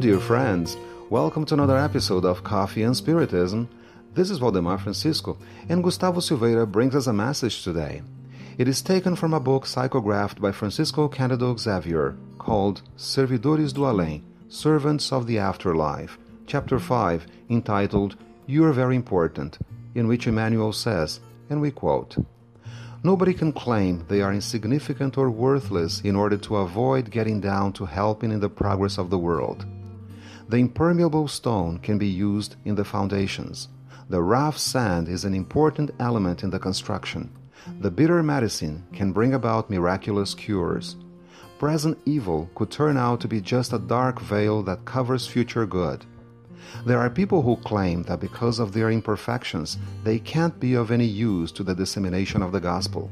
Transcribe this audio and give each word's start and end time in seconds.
dear 0.00 0.18
friends. 0.18 0.76
Welcome 1.10 1.44
to 1.44 1.54
another 1.54 1.78
episode 1.78 2.24
of 2.24 2.42
Coffee 2.42 2.82
and 2.82 2.96
Spiritism. 2.96 3.68
This 4.14 4.28
is 4.28 4.40
Waldemar 4.40 4.78
Francisco, 4.80 5.38
and 5.68 5.84
Gustavo 5.84 6.18
Silveira 6.18 6.66
brings 6.66 6.96
us 6.96 7.06
a 7.06 7.12
message 7.12 7.62
today. 7.62 8.02
It 8.58 8.66
is 8.66 8.82
taken 8.82 9.14
from 9.14 9.32
a 9.32 9.38
book 9.38 9.66
psychographed 9.66 10.40
by 10.40 10.50
Francisco 10.50 11.08
Cândido 11.08 11.56
Xavier 11.56 12.16
called 12.38 12.82
Servidores 12.96 13.72
do 13.72 13.82
Além, 13.82 14.22
Servants 14.48 15.12
of 15.12 15.28
the 15.28 15.38
Afterlife, 15.38 16.18
chapter 16.48 16.80
5, 16.80 17.26
entitled 17.48 18.16
You 18.46 18.64
Are 18.64 18.72
Very 18.72 18.96
Important, 18.96 19.58
in 19.94 20.08
which 20.08 20.26
Emmanuel 20.26 20.72
says, 20.72 21.20
and 21.48 21.60
we 21.60 21.70
quote, 21.70 22.16
Nobody 23.02 23.32
can 23.32 23.52
claim 23.52 24.04
they 24.08 24.20
are 24.20 24.32
insignificant 24.32 25.16
or 25.16 25.30
worthless 25.30 26.02
in 26.02 26.14
order 26.14 26.36
to 26.36 26.56
avoid 26.56 27.10
getting 27.10 27.40
down 27.40 27.72
to 27.74 27.86
helping 27.86 28.30
in 28.30 28.40
the 28.40 28.50
progress 28.50 28.98
of 28.98 29.08
the 29.08 29.18
world. 29.18 29.64
The 30.50 30.58
impermeable 30.58 31.26
stone 31.26 31.78
can 31.78 31.96
be 31.96 32.08
used 32.08 32.56
in 32.66 32.74
the 32.74 32.84
foundations. 32.84 33.68
The 34.10 34.20
rough 34.20 34.58
sand 34.58 35.08
is 35.08 35.24
an 35.24 35.32
important 35.32 35.92
element 35.98 36.42
in 36.42 36.50
the 36.50 36.58
construction. 36.58 37.30
The 37.80 37.90
bitter 37.90 38.22
medicine 38.22 38.86
can 38.92 39.12
bring 39.12 39.32
about 39.32 39.70
miraculous 39.70 40.34
cures. 40.34 40.96
Present 41.58 41.96
evil 42.04 42.50
could 42.54 42.70
turn 42.70 42.98
out 42.98 43.20
to 43.20 43.28
be 43.28 43.40
just 43.40 43.72
a 43.72 43.78
dark 43.78 44.20
veil 44.20 44.62
that 44.64 44.84
covers 44.84 45.26
future 45.26 45.64
good. 45.64 46.04
There 46.86 46.98
are 46.98 47.10
people 47.10 47.42
who 47.42 47.56
claim 47.56 48.02
that 48.04 48.20
because 48.20 48.58
of 48.58 48.72
their 48.72 48.90
imperfections, 48.90 49.78
they 50.04 50.18
can't 50.18 50.58
be 50.60 50.74
of 50.74 50.90
any 50.90 51.06
use 51.06 51.52
to 51.52 51.62
the 51.62 51.74
dissemination 51.74 52.42
of 52.42 52.52
the 52.52 52.60
gospel. 52.60 53.10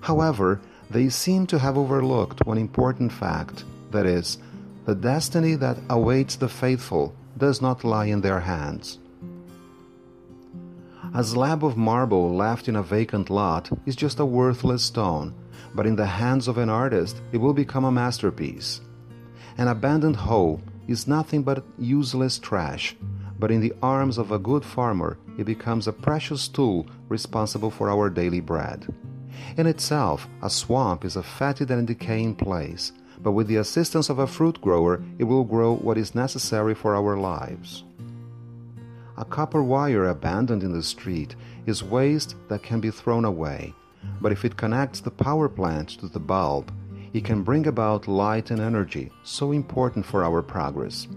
However, 0.00 0.60
they 0.90 1.08
seem 1.08 1.46
to 1.46 1.58
have 1.58 1.78
overlooked 1.78 2.46
one 2.46 2.58
important 2.58 3.12
fact 3.12 3.64
that 3.90 4.06
is, 4.06 4.38
the 4.86 4.94
destiny 4.94 5.54
that 5.56 5.78
awaits 5.88 6.36
the 6.36 6.48
faithful 6.48 7.14
does 7.36 7.60
not 7.60 7.84
lie 7.84 8.06
in 8.06 8.20
their 8.20 8.40
hands. 8.40 8.98
A 11.14 11.24
slab 11.24 11.64
of 11.64 11.76
marble 11.76 12.34
left 12.34 12.68
in 12.68 12.76
a 12.76 12.82
vacant 12.82 13.30
lot 13.30 13.68
is 13.84 13.96
just 13.96 14.20
a 14.20 14.24
worthless 14.24 14.84
stone, 14.84 15.34
but 15.74 15.86
in 15.86 15.96
the 15.96 16.06
hands 16.06 16.46
of 16.46 16.56
an 16.56 16.68
artist 16.68 17.20
it 17.32 17.38
will 17.38 17.54
become 17.54 17.84
a 17.84 17.90
masterpiece. 17.92 18.80
An 19.58 19.68
abandoned 19.68 20.16
hoe 20.16 20.60
is 20.90 21.06
nothing 21.06 21.42
but 21.42 21.64
useless 21.78 22.38
trash, 22.38 22.96
but 23.38 23.50
in 23.50 23.60
the 23.60 23.72
arms 23.82 24.18
of 24.18 24.32
a 24.32 24.38
good 24.38 24.64
farmer 24.64 25.16
it 25.38 25.44
becomes 25.44 25.86
a 25.86 25.92
precious 25.92 26.48
tool 26.48 26.86
responsible 27.08 27.70
for 27.70 27.88
our 27.88 28.10
daily 28.10 28.40
bread. 28.40 28.92
In 29.56 29.66
itself, 29.66 30.28
a 30.42 30.50
swamp 30.50 31.04
is 31.04 31.16
a 31.16 31.22
fetid 31.22 31.70
and 31.70 31.86
decaying 31.86 32.34
place, 32.34 32.92
but 33.22 33.32
with 33.32 33.46
the 33.46 33.56
assistance 33.56 34.10
of 34.10 34.18
a 34.18 34.26
fruit 34.26 34.60
grower, 34.60 35.02
it 35.18 35.24
will 35.24 35.44
grow 35.44 35.76
what 35.76 35.96
is 35.96 36.14
necessary 36.14 36.74
for 36.74 36.94
our 36.96 37.16
lives. 37.16 37.84
A 39.16 39.24
copper 39.24 39.62
wire 39.62 40.08
abandoned 40.08 40.62
in 40.62 40.72
the 40.72 40.82
street 40.82 41.36
is 41.66 41.84
waste 41.84 42.34
that 42.48 42.62
can 42.62 42.80
be 42.80 42.90
thrown 42.90 43.24
away, 43.24 43.74
but 44.20 44.32
if 44.32 44.44
it 44.44 44.56
connects 44.56 45.00
the 45.00 45.10
power 45.10 45.48
plant 45.48 45.90
to 46.00 46.08
the 46.08 46.18
bulb, 46.18 46.72
it 47.12 47.24
can 47.24 47.42
bring 47.42 47.66
about 47.66 48.08
light 48.08 48.50
and 48.50 48.60
energy 48.60 49.10
so 49.22 49.52
important 49.52 50.06
for 50.06 50.24
our 50.24 50.42
progress. 50.42 51.08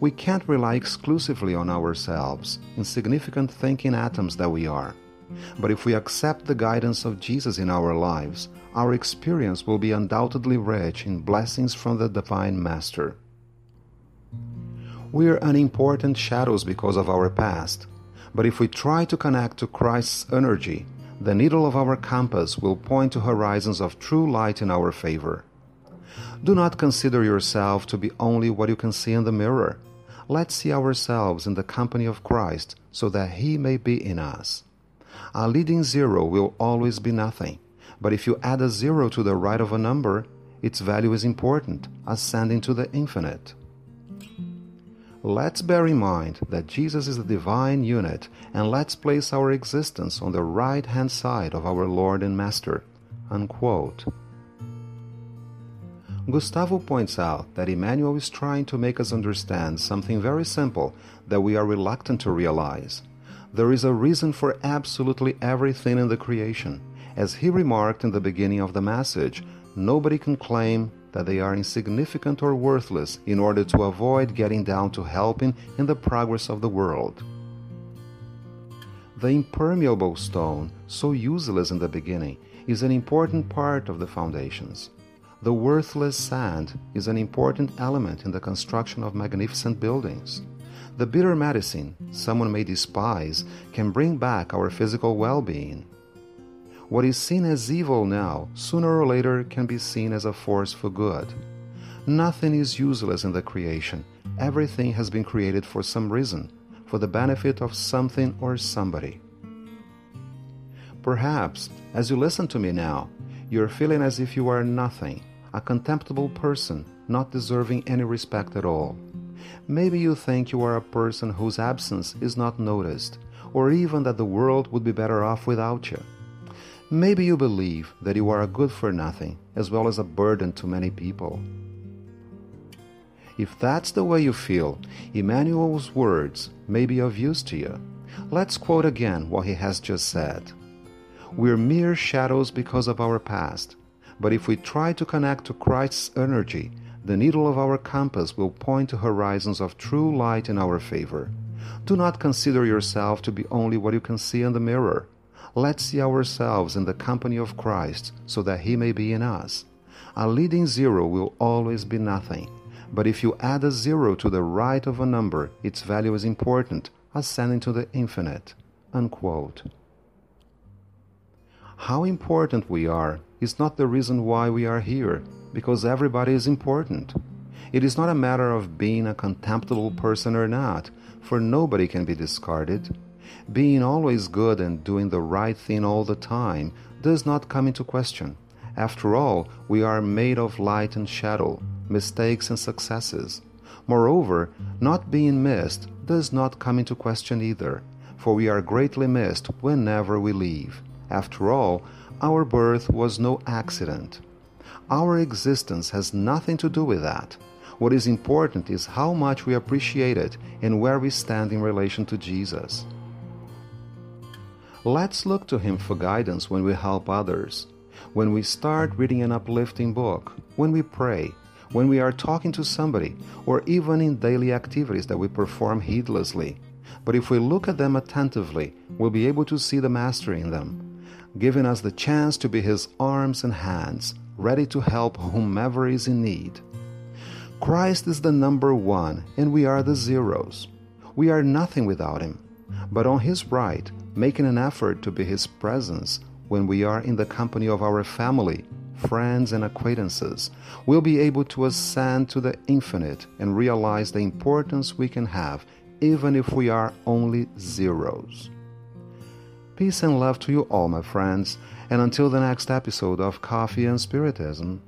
We 0.00 0.10
can't 0.10 0.46
rely 0.48 0.74
exclusively 0.74 1.54
on 1.54 1.70
ourselves, 1.70 2.58
insignificant 2.76 3.50
thinking 3.50 3.94
atoms 3.94 4.36
that 4.36 4.50
we 4.50 4.66
are. 4.66 4.94
But 5.58 5.70
if 5.70 5.84
we 5.84 5.94
accept 5.94 6.44
the 6.44 6.54
guidance 6.54 7.04
of 7.04 7.20
Jesus 7.20 7.58
in 7.58 7.70
our 7.70 7.94
lives, 7.94 8.48
our 8.74 8.92
experience 8.92 9.66
will 9.66 9.78
be 9.78 9.92
undoubtedly 9.92 10.56
rich 10.56 11.06
in 11.06 11.20
blessings 11.20 11.74
from 11.74 11.98
the 11.98 12.08
Divine 12.08 12.62
Master. 12.62 13.16
We 15.12 15.28
are 15.28 15.36
unimportant 15.36 16.16
shadows 16.16 16.64
because 16.64 16.96
of 16.96 17.08
our 17.08 17.30
past, 17.30 17.86
but 18.34 18.46
if 18.46 18.58
we 18.58 18.66
try 18.66 19.04
to 19.04 19.16
connect 19.16 19.58
to 19.58 19.68
Christ's 19.68 20.26
energy, 20.32 20.86
the 21.20 21.34
needle 21.34 21.66
of 21.66 21.76
our 21.76 21.96
compass 21.96 22.58
will 22.58 22.76
point 22.76 23.12
to 23.12 23.20
horizons 23.20 23.80
of 23.80 23.98
true 23.98 24.30
light 24.30 24.60
in 24.60 24.70
our 24.70 24.92
favor. 24.92 25.44
Do 26.42 26.54
not 26.54 26.78
consider 26.78 27.24
yourself 27.24 27.86
to 27.86 27.96
be 27.96 28.10
only 28.20 28.50
what 28.50 28.68
you 28.68 28.76
can 28.76 28.92
see 28.92 29.12
in 29.12 29.24
the 29.24 29.32
mirror. 29.32 29.78
Let's 30.28 30.54
see 30.54 30.72
ourselves 30.72 31.46
in 31.46 31.54
the 31.54 31.62
company 31.62 32.04
of 32.04 32.24
Christ 32.24 32.76
so 32.92 33.08
that 33.10 33.32
He 33.32 33.58
may 33.58 33.76
be 33.76 34.04
in 34.04 34.18
us. 34.18 34.64
A 35.34 35.48
leading 35.48 35.82
zero 35.82 36.24
will 36.24 36.54
always 36.58 36.98
be 36.98 37.12
nothing, 37.12 37.58
but 38.00 38.12
if 38.12 38.26
you 38.26 38.38
add 38.42 38.60
a 38.60 38.68
zero 38.68 39.08
to 39.08 39.22
the 39.22 39.36
right 39.36 39.60
of 39.60 39.72
a 39.72 39.78
number, 39.78 40.26
its 40.62 40.80
value 40.80 41.12
is 41.12 41.24
important, 41.24 41.88
ascending 42.06 42.60
to 42.62 42.74
the 42.74 42.90
infinite. 42.92 43.54
Let's 45.26 45.62
bear 45.62 45.86
in 45.86 45.96
mind 45.96 46.40
that 46.50 46.66
Jesus 46.66 47.08
is 47.08 47.16
the 47.16 47.24
divine 47.24 47.82
unit, 47.82 48.28
and 48.52 48.70
let's 48.70 48.94
place 48.94 49.32
our 49.32 49.52
existence 49.52 50.20
on 50.20 50.32
the 50.32 50.42
right 50.42 50.84
hand 50.84 51.10
side 51.10 51.54
of 51.54 51.64
our 51.64 51.86
Lord 51.86 52.22
and 52.22 52.36
Master. 52.36 52.84
Unquote. 53.30 54.04
Gustavo 56.30 56.78
points 56.78 57.18
out 57.18 57.54
that 57.54 57.70
Emmanuel 57.70 58.16
is 58.16 58.28
trying 58.28 58.66
to 58.66 58.76
make 58.76 59.00
us 59.00 59.14
understand 59.14 59.80
something 59.80 60.20
very 60.20 60.44
simple 60.44 60.94
that 61.26 61.40
we 61.40 61.56
are 61.56 61.64
reluctant 61.64 62.20
to 62.20 62.30
realize. 62.30 63.00
There 63.50 63.72
is 63.72 63.84
a 63.84 63.94
reason 63.94 64.34
for 64.34 64.58
absolutely 64.62 65.36
everything 65.40 65.96
in 65.96 66.08
the 66.08 66.18
creation. 66.18 66.82
As 67.16 67.36
he 67.36 67.48
remarked 67.48 68.04
in 68.04 68.10
the 68.10 68.20
beginning 68.20 68.60
of 68.60 68.74
the 68.74 68.82
message, 68.82 69.42
nobody 69.74 70.18
can 70.18 70.36
claim 70.36 70.92
that 71.14 71.26
they 71.26 71.38
are 71.38 71.54
insignificant 71.54 72.42
or 72.42 72.56
worthless 72.56 73.20
in 73.24 73.38
order 73.38 73.62
to 73.62 73.84
avoid 73.84 74.34
getting 74.34 74.64
down 74.64 74.90
to 74.90 75.04
helping 75.04 75.54
in 75.78 75.86
the 75.86 75.94
progress 75.94 76.48
of 76.50 76.60
the 76.60 76.68
world. 76.68 77.22
The 79.18 79.28
impermeable 79.28 80.16
stone, 80.16 80.72
so 80.88 81.12
useless 81.12 81.70
in 81.70 81.78
the 81.78 81.88
beginning, 81.88 82.36
is 82.66 82.82
an 82.82 82.90
important 82.90 83.48
part 83.48 83.88
of 83.88 84.00
the 84.00 84.08
foundations. 84.08 84.90
The 85.42 85.52
worthless 85.52 86.16
sand 86.16 86.76
is 86.94 87.06
an 87.06 87.16
important 87.16 87.70
element 87.78 88.24
in 88.24 88.32
the 88.32 88.40
construction 88.40 89.04
of 89.04 89.14
magnificent 89.14 89.78
buildings. 89.78 90.42
The 90.96 91.06
bitter 91.06 91.36
medicine 91.36 91.94
someone 92.10 92.50
may 92.50 92.64
despise 92.64 93.44
can 93.72 93.92
bring 93.92 94.16
back 94.16 94.52
our 94.52 94.68
physical 94.68 95.16
well 95.16 95.40
being. 95.40 95.86
What 96.90 97.06
is 97.06 97.16
seen 97.16 97.46
as 97.46 97.72
evil 97.72 98.04
now, 98.04 98.48
sooner 98.54 99.00
or 99.00 99.06
later, 99.06 99.44
can 99.44 99.64
be 99.64 99.78
seen 99.78 100.12
as 100.12 100.26
a 100.26 100.34
force 100.34 100.74
for 100.74 100.90
good. 100.90 101.32
Nothing 102.06 102.54
is 102.54 102.78
useless 102.78 103.24
in 103.24 103.32
the 103.32 103.40
creation. 103.40 104.04
Everything 104.38 104.92
has 104.92 105.08
been 105.08 105.24
created 105.24 105.64
for 105.64 105.82
some 105.82 106.12
reason, 106.12 106.52
for 106.84 106.98
the 106.98 107.08
benefit 107.08 107.62
of 107.62 107.74
something 107.74 108.36
or 108.38 108.58
somebody. 108.58 109.20
Perhaps, 111.02 111.70
as 111.94 112.10
you 112.10 112.16
listen 112.16 112.46
to 112.48 112.58
me 112.58 112.70
now, 112.70 113.08
you're 113.48 113.68
feeling 113.68 114.02
as 114.02 114.20
if 114.20 114.36
you 114.36 114.48
are 114.48 114.62
nothing, 114.62 115.22
a 115.54 115.60
contemptible 115.62 116.28
person, 116.30 116.84
not 117.08 117.30
deserving 117.30 117.82
any 117.88 118.04
respect 118.04 118.56
at 118.56 118.66
all. 118.66 118.94
Maybe 119.68 119.98
you 119.98 120.14
think 120.14 120.52
you 120.52 120.62
are 120.62 120.76
a 120.76 120.82
person 120.82 121.30
whose 121.30 121.58
absence 121.58 122.14
is 122.20 122.36
not 122.36 122.60
noticed, 122.60 123.18
or 123.54 123.72
even 123.72 124.02
that 124.02 124.18
the 124.18 124.24
world 124.24 124.70
would 124.70 124.84
be 124.84 124.92
better 124.92 125.24
off 125.24 125.46
without 125.46 125.90
you. 125.90 126.02
Maybe 126.94 127.24
you 127.24 127.36
believe 127.36 127.92
that 128.02 128.14
you 128.14 128.30
are 128.30 128.42
a 128.42 128.46
good 128.46 128.70
for 128.70 128.92
nothing 128.92 129.36
as 129.56 129.68
well 129.68 129.88
as 129.88 129.98
a 129.98 130.04
burden 130.04 130.52
to 130.52 130.68
many 130.68 130.90
people. 130.90 131.40
If 133.36 133.58
that's 133.58 133.90
the 133.90 134.04
way 134.04 134.20
you 134.20 134.32
feel, 134.32 134.78
Emmanuel's 135.12 135.92
words 135.92 136.50
may 136.68 136.86
be 136.86 137.00
of 137.00 137.18
use 137.18 137.42
to 137.50 137.56
you. 137.56 137.80
Let's 138.30 138.56
quote 138.56 138.84
again 138.84 139.28
what 139.28 139.44
he 139.44 139.54
has 139.54 139.80
just 139.80 140.08
said. 140.08 140.52
We're 141.32 141.56
mere 141.56 141.96
shadows 141.96 142.52
because 142.52 142.86
of 142.86 143.00
our 143.00 143.18
past, 143.18 143.74
but 144.20 144.32
if 144.32 144.46
we 144.46 144.54
try 144.54 144.92
to 144.92 145.04
connect 145.04 145.46
to 145.46 145.54
Christ's 145.54 146.16
energy, 146.16 146.70
the 147.04 147.16
needle 147.16 147.48
of 147.48 147.58
our 147.58 147.76
compass 147.76 148.36
will 148.36 148.50
point 148.50 148.90
to 148.90 148.98
horizons 148.98 149.60
of 149.60 149.76
true 149.76 150.16
light 150.16 150.48
in 150.48 150.58
our 150.58 150.78
favor. 150.78 151.32
Do 151.86 151.96
not 151.96 152.20
consider 152.20 152.64
yourself 152.64 153.20
to 153.22 153.32
be 153.32 153.46
only 153.50 153.78
what 153.78 153.94
you 153.94 154.00
can 154.00 154.16
see 154.16 154.42
in 154.42 154.52
the 154.52 154.60
mirror. 154.60 155.08
Let's 155.54 155.84
see 155.84 156.00
ourselves 156.00 156.76
in 156.76 156.84
the 156.84 156.94
company 156.94 157.36
of 157.36 157.56
Christ 157.56 158.12
so 158.26 158.42
that 158.42 158.60
He 158.60 158.76
may 158.76 158.92
be 158.92 159.12
in 159.12 159.22
us. 159.22 159.64
A 160.16 160.28
leading 160.28 160.66
zero 160.66 161.06
will 161.06 161.34
always 161.38 161.84
be 161.84 161.98
nothing, 161.98 162.50
but 162.92 163.06
if 163.06 163.22
you 163.22 163.36
add 163.40 163.64
a 163.64 163.70
zero 163.70 164.14
to 164.16 164.30
the 164.30 164.42
right 164.42 164.86
of 164.86 165.00
a 165.00 165.06
number, 165.06 165.50
its 165.62 165.82
value 165.82 166.14
is 166.14 166.24
important, 166.24 166.90
ascending 167.14 167.60
to 167.60 167.72
the 167.72 167.88
infinite. 167.92 168.54
Unquote. 168.92 169.62
How 171.76 172.04
important 172.04 172.70
we 172.70 172.86
are 172.86 173.20
is 173.40 173.58
not 173.58 173.76
the 173.76 173.86
reason 173.86 174.24
why 174.24 174.48
we 174.48 174.64
are 174.66 174.80
here, 174.80 175.22
because 175.52 175.84
everybody 175.84 176.32
is 176.32 176.46
important. 176.46 177.12
It 177.72 177.82
is 177.82 177.98
not 177.98 178.08
a 178.08 178.14
matter 178.14 178.52
of 178.52 178.78
being 178.78 179.06
a 179.06 179.14
contemptible 179.14 179.90
person 179.90 180.36
or 180.36 180.46
not, 180.46 180.90
for 181.20 181.40
nobody 181.40 181.88
can 181.88 182.04
be 182.04 182.14
discarded. 182.14 182.96
Being 183.52 183.82
always 183.82 184.28
good 184.28 184.60
and 184.60 184.82
doing 184.84 185.08
the 185.08 185.20
right 185.20 185.56
thing 185.56 185.84
all 185.84 186.04
the 186.04 186.16
time 186.16 186.72
does 187.02 187.26
not 187.26 187.48
come 187.48 187.66
into 187.66 187.84
question. 187.84 188.36
After 188.76 189.14
all, 189.14 189.48
we 189.68 189.82
are 189.82 190.00
made 190.00 190.38
of 190.38 190.58
light 190.58 190.96
and 190.96 191.08
shadow, 191.08 191.62
mistakes 191.88 192.50
and 192.50 192.58
successes. 192.58 193.42
Moreover, 193.86 194.50
not 194.80 195.10
being 195.10 195.42
missed 195.42 195.88
does 196.06 196.32
not 196.32 196.58
come 196.58 196.78
into 196.78 196.94
question 196.94 197.40
either, 197.40 197.82
for 198.16 198.34
we 198.34 198.48
are 198.48 198.62
greatly 198.62 199.06
missed 199.06 199.46
whenever 199.60 200.18
we 200.18 200.32
leave. 200.32 200.82
After 201.10 201.52
all, 201.52 201.82
our 202.22 202.44
birth 202.44 202.88
was 202.88 203.18
no 203.18 203.40
accident. 203.46 204.20
Our 204.90 205.18
existence 205.18 205.90
has 205.90 206.14
nothing 206.14 206.56
to 206.58 206.68
do 206.68 206.84
with 206.84 207.02
that. 207.02 207.36
What 207.78 207.92
is 207.92 208.06
important 208.06 208.70
is 208.70 208.86
how 208.86 209.12
much 209.12 209.46
we 209.46 209.54
appreciate 209.54 210.16
it 210.16 210.36
and 210.62 210.80
where 210.80 210.98
we 210.98 211.10
stand 211.10 211.52
in 211.52 211.60
relation 211.60 212.06
to 212.06 212.16
Jesus. 212.16 212.86
Let's 214.86 215.24
look 215.24 215.46
to 215.46 215.56
Him 215.56 215.78
for 215.78 215.96
guidance 215.96 216.50
when 216.50 216.62
we 216.62 216.74
help 216.74 217.08
others, 217.08 217.68
when 218.12 218.34
we 218.34 218.42
start 218.42 218.92
reading 218.98 219.22
an 219.22 219.32
uplifting 219.32 219.94
book, 219.94 220.32
when 220.56 220.72
we 220.72 220.82
pray, 220.82 221.32
when 221.72 221.88
we 221.88 222.00
are 222.00 222.12
talking 222.12 222.52
to 222.52 222.62
somebody, 222.62 223.16
or 223.46 223.62
even 223.64 224.02
in 224.02 224.16
daily 224.16 224.52
activities 224.52 225.06
that 225.06 225.16
we 225.16 225.26
perform 225.26 225.80
heedlessly. 225.80 226.58
But 227.06 227.16
if 227.16 227.30
we 227.30 227.38
look 227.38 227.66
at 227.66 227.78
them 227.78 227.96
attentively, 227.96 228.74
we'll 228.98 229.08
be 229.08 229.26
able 229.26 229.46
to 229.46 229.58
see 229.58 229.78
the 229.78 229.88
Master 229.88 230.34
in 230.34 230.50
them, 230.50 231.02
giving 231.38 231.64
us 231.64 231.80
the 231.80 231.90
chance 231.90 232.36
to 232.36 232.50
be 232.50 232.60
His 232.60 232.88
arms 233.00 233.42
and 233.42 233.54
hands, 233.54 234.14
ready 234.36 234.66
to 234.66 234.80
help 234.80 235.16
whomever 235.16 235.88
is 235.88 236.08
in 236.08 236.20
need. 236.20 236.60
Christ 237.58 238.06
is 238.06 238.20
the 238.20 238.32
number 238.32 238.74
one, 238.74 239.24
and 239.38 239.50
we 239.50 239.64
are 239.64 239.82
the 239.82 239.96
zeros. 239.96 240.68
We 241.16 241.30
are 241.30 241.42
nothing 241.42 241.86
without 241.86 242.20
Him. 242.20 242.38
But 242.92 243.06
on 243.06 243.20
His 243.20 243.46
right, 243.46 243.90
making 244.16 244.46
an 244.46 244.58
effort 244.58 245.02
to 245.02 245.10
be 245.10 245.24
His 245.24 245.46
presence 245.46 246.20
when 246.48 246.66
we 246.66 246.84
are 246.84 247.00
in 247.00 247.16
the 247.16 247.26
company 247.26 247.68
of 247.68 247.82
our 247.82 248.04
family, 248.04 248.64
friends, 248.96 249.52
and 249.52 249.64
acquaintances, 249.64 250.50
we'll 250.86 251.00
be 251.00 251.18
able 251.18 251.44
to 251.44 251.64
ascend 251.66 252.28
to 252.30 252.40
the 252.40 252.54
infinite 252.66 253.26
and 253.38 253.56
realize 253.56 254.12
the 254.12 254.20
importance 254.20 254.96
we 254.96 255.08
can 255.08 255.26
have 255.26 255.64
even 256.00 256.36
if 256.36 256.52
we 256.52 256.68
are 256.68 256.92
only 257.06 257.48
zeros. 257.58 258.50
Peace 259.76 260.02
and 260.02 260.20
love 260.20 260.38
to 260.38 260.52
you 260.52 260.62
all, 260.62 260.88
my 260.88 261.02
friends, 261.02 261.58
and 261.90 262.00
until 262.00 262.30
the 262.30 262.40
next 262.40 262.70
episode 262.70 263.20
of 263.20 263.42
Coffee 263.42 263.86
and 263.86 264.00
Spiritism, 264.00 264.80